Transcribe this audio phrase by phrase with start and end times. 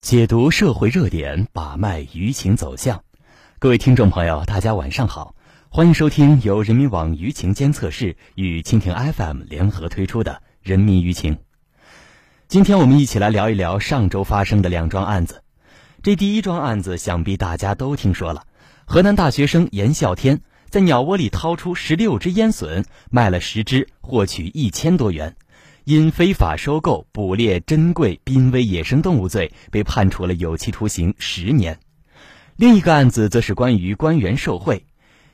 [0.00, 3.04] 解读社会热点，把脉舆情走向。
[3.58, 5.34] 各位听众朋友，大家晚上好，
[5.68, 10.32] 欢迎收听由人民网舆情监测室与蜻蜓 FM 联合推出的
[10.62, 11.34] 《人民舆情》。
[12.48, 15.44] 今天我们一起来聊一聊上周发生的两桩案子。
[16.02, 18.46] 这第一桩案子，想必大家都听说了：
[18.86, 20.40] 河南大学生严啸天
[20.70, 25.36] 在鸟窝里掏出十六只烟笋，卖了十只，获取一千多元。
[25.90, 31.80] 因非法收购、捕猎珍贵濒危野生动物罪，被判处了有期徒刑十年。
[32.54, 34.84] 另一个案子则是关于官员受贿。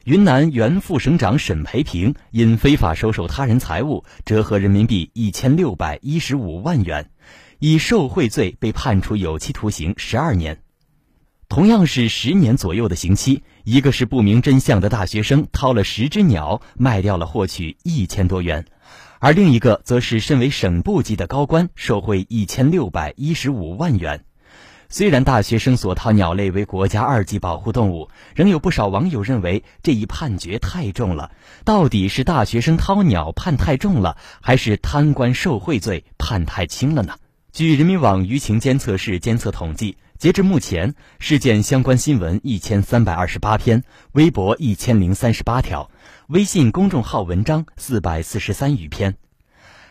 [0.05, 7.11] 云南原副省长沈培平因非法收受他人财物，折合人民币一千六百一十五万元，
[7.59, 10.63] 以受贿罪被判处有期徒刑十二年。
[11.51, 18.65] 同样是十年左右的刑期，一个是不明真相的大学生掏了十只鸟卖掉了，获取一千多元。
[19.19, 24.25] 而另一个则是身为省部级的高官受贿一千六百一十五万元。
[24.89, 31.33] 虽然大学生所掏鸟类为国家二级保护动物，仍有不少网友认为这一判决太重了。
[31.65, 37.15] 到底是大学生掏鸟判太重了，还是贪官受贿罪判太轻了呢？
[37.53, 45.91] 据人民网舆情监测室监测统计，截至目前，事件相关新闻一千三百二十八篇，微博一千零三十八条。
[46.29, 49.17] 微信公众号文章四百四十三余篇。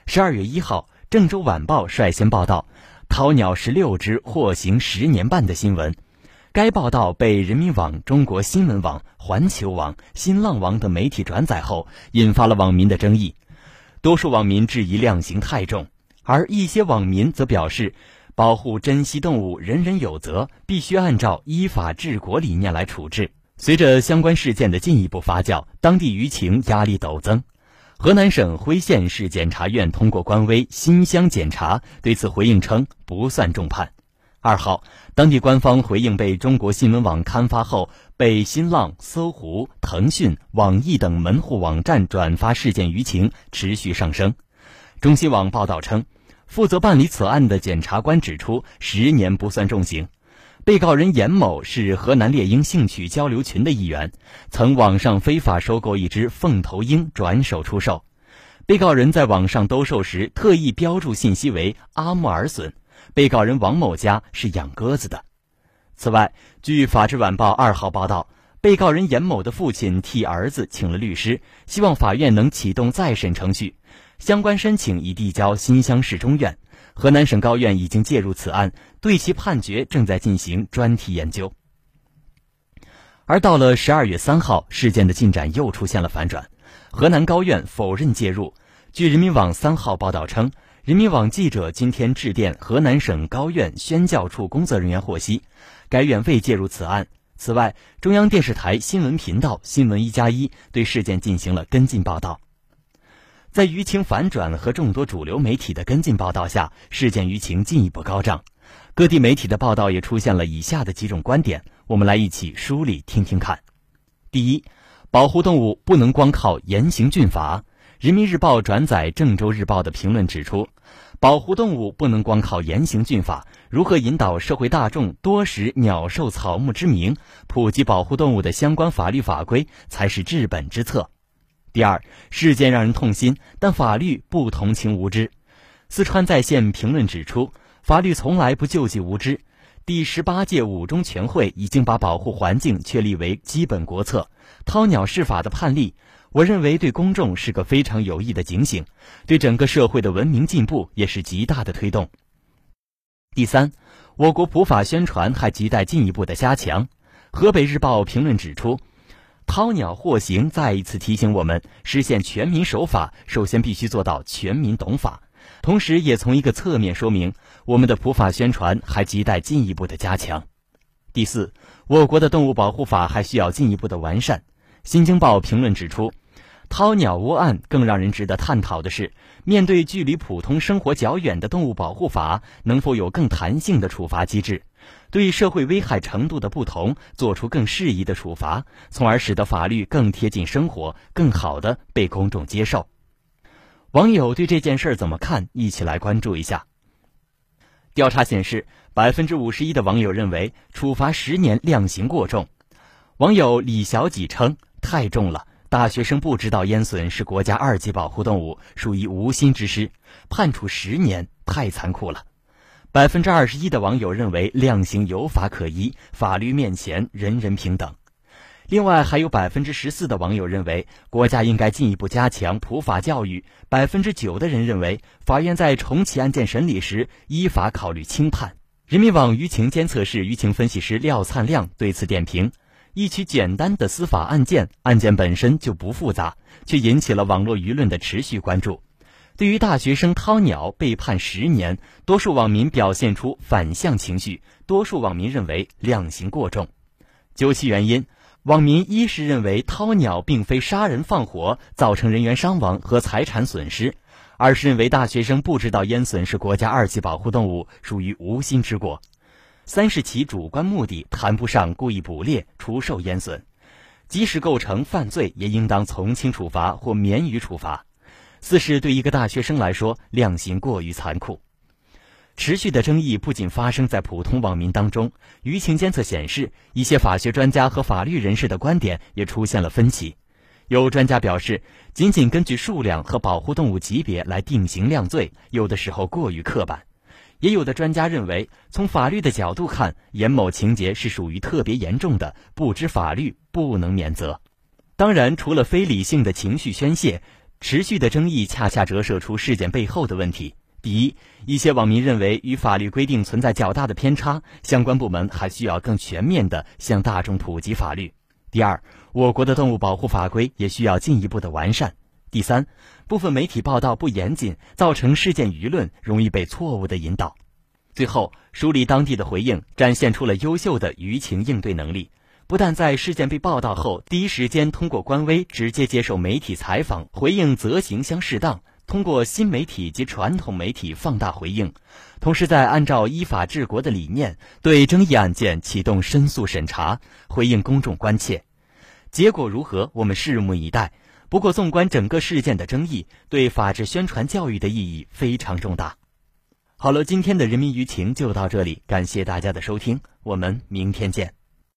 [0.07, 2.67] 十二月一号，《郑州晚报》率先报道
[3.07, 5.95] 掏鸟十六只获刑十年半的新闻。
[6.51, 13.35] 该报道被人民网、中国新闻网、环球网、新浪网等媒体转载后，引发了网民的争议。
[14.01, 15.85] 多数网民质疑量刑太重，
[16.23, 17.93] 而一些网民则表示，
[18.35, 23.31] 保护珍稀动物人人有责，必须按照依法治国理念来处置。
[23.55, 27.43] 随着相关事件的进一步发酵，当地舆情压力陡增。
[27.97, 33.93] 河南省辉县市检察院通过官微“新乡检察”对此回应称，不算重判。
[34.41, 34.83] 二号，
[35.15, 44.35] 当地官方回应被中国新闻网刊发后，被新浪、搜狐、腾讯、网易等门户网站转发事件舆情持续上升。
[44.99, 46.03] 中新网报道称，
[46.47, 50.07] 负责办理此案的检察官指出，十年不算重刑。
[50.63, 54.11] 被告人严某是河南猎鹰兴趣交流群的一员，
[54.49, 58.03] 曾网上非法收购一只凤头鹰转手出售。
[58.65, 62.73] 被告人在网上兜售时特意标注信息为阿穆尔隼。
[63.13, 65.23] 被告人王某家是养鸽子的。
[65.95, 66.33] 此外，
[66.63, 68.27] 据《法制晚报》二号报道，
[68.59, 73.75] 被告人严某的父亲替儿子请了律师，希望法院能启动再审程序。
[74.19, 76.57] 相关申请已递交新乡市中院。
[76.93, 78.71] 河南省高院已经介入此案，
[79.01, 81.51] 对其判决正在进行专题研究。
[83.25, 86.49] 而到了十二月三号，事件的进展又出现了反转，
[86.91, 88.53] 河南高院否认介入。
[88.93, 90.51] 据人民网三号报道称，
[90.83, 95.41] 人民网记者今天致电河南省高院宣教处工作人员获悉，
[95.89, 97.07] 该院未介入此案。
[97.35, 102.39] 此外，中央电视台新闻频道新闻一加一对事件进行了跟进报道。
[103.55, 108.43] 在舆情反转和众多主流媒体的跟进报道下，事件舆情进一步高涨。
[108.93, 113.57] 各地媒体的报道也出现了以下的几种观点，我们来一起梳理听听看。
[114.29, 114.65] 第一，
[115.09, 117.63] 保护动物不能光靠严刑峻法。
[117.97, 120.67] 人民日报转载郑州日报的评论指出，
[121.21, 127.15] 保护动物不能光靠严刑峻法，如何引导社会大众多识鸟兽草木之名，
[127.47, 131.09] 普及保护动物的相关法律法规，才是治本之策。
[131.75, 135.29] 第二，事件让人痛心，但法律不同情无知。
[135.89, 137.51] 四川在线评论指出，
[137.83, 139.41] 法律从来不救济无知。
[139.85, 144.25] 第十八届五中全会已经把保护环境确立为基本国策。
[144.63, 145.93] 掏鸟释法的判例，
[146.31, 148.85] 我认为对公众是个非常有益的警醒，
[149.27, 152.09] 对整个社会的文明进步也是极大的推动。
[153.35, 153.69] 第三，
[154.15, 156.87] 我国普法宣传还亟待进一步的加强。
[157.33, 158.79] 河北日报评论指出。
[159.45, 165.21] 掏鸟获刑，再一次提醒我们，实现全民守法，首先必须做到全民懂法。
[165.61, 167.33] 同时，也从一个侧面说明，
[167.65, 170.43] 我们的普法宣传还亟待进一步的加强。
[171.13, 171.53] 第四，
[171.87, 174.43] 我国的动物保护法还需要进一步的完善。
[174.83, 176.11] 新京报评论指出，
[176.67, 179.13] 掏鸟窝案更让人值得探讨的是，
[179.43, 184.63] 面对距离普通生活较远的动物保护法，能否有更弹性的处罚机制？
[185.11, 192.87] 对社会危害程度的不同，做出更适宜的处罚，从而使得法律更贴近生活，更好的被公众接受。
[193.91, 195.47] 网友对这件事怎么看？
[195.53, 196.65] 一起来关注一下。
[197.93, 202.49] 调查显示，百分之五十一的网友认为处罚十年量刑过重。
[203.17, 209.89] 网友李小几称太重了，大学生不知道烟隼是国家二级保护动物，属于无心之失，
[210.27, 212.25] 判处十年太残酷了。
[212.95, 217.93] 百分之二十一的网友认为量刑有法可依，法律面前人人平等。
[218.69, 223.43] 另外，还有百分之十四的网友认为国家应该进一步加强普法教育。
[223.67, 228.55] 百分之九的人认为法院在重启案件审理时依法考虑轻判。
[228.87, 232.53] 人民网舆情监测室舆情分析师廖灿亮对此点评：
[232.93, 238.81] 一起简单的司法案件，案件本身就不复杂，却引起了网络舆论的持续关注。
[239.37, 246.67] 对于大学生掏鸟被判十年，多数网民表现出反向情绪，多数网民认为量刑过重。
[247.33, 248.05] 究其原因。
[248.43, 253.95] 网民一是认为掏鸟并非杀人放火造成人员伤亡和财产损失，
[254.37, 258.99] 二是认为大学生不知道烟隼是国家二级保护动物，属于无心之过；
[259.65, 263.41] 三是其主观目的谈不上故意捕猎、出售烟隼，
[264.07, 267.84] 即使构成犯罪，也应当从轻处罚或免予处罚；
[268.47, 271.41] 四是对一个大学生来说，量刑过于残酷。
[272.37, 275.11] 持续的争议不仅发生在普通网民当中，
[275.41, 280.15] 舆情监测显示，一些法学专家和法律人士的观点也出现了分歧。
[280.67, 281.63] 有专家表示，
[281.95, 286.77] 仅仅根据数量和保护动物级别来定刑量罪，有的时候过于刻板；
[287.39, 294.39] 也有的专家认为，从法律的角度看，严某情节是属于特别严重的，不知法律不能免责。
[294.97, 297.21] 当然，除了非理性的情绪宣泄，
[297.59, 300.55] 持续的争议恰恰折射出事件背后的问题。
[300.81, 301.15] 第一，
[301.47, 308.13] 一些网民认为与法律规定存在较大的偏差，相关部门还需要更全面地向大众普及法律。
[308.51, 311.95] 第二，我国的动物保护法规也需要进一步的完善。
[312.29, 312.67] 第三，
[313.07, 317.35] 部分媒体报道不严谨，造成事件舆论容易被错误的引导。
[317.95, 322.11] 最后，梳理当地的回应，展现出了优秀的舆情应对能力。
[322.47, 328.61] 不但在事件被报道后第一时间通过官微直接接受媒体采访，回应责刑相适当。
[328.85, 331.73] 通过新媒体及传统媒体放大回应，
[332.19, 338.43] 同时在按照依法治国的理念，对争议案件启动申诉审查，回应公众关切。
[339.09, 340.93] 结果如何，我们拭目以待。
[341.29, 345.95] 不过，纵观整个事件的争议，对法治宣传教育的意义非常重大。
[346.77, 351.44] 好了，今天的人民舆情就到这里，感谢大家的收听，我们明天见。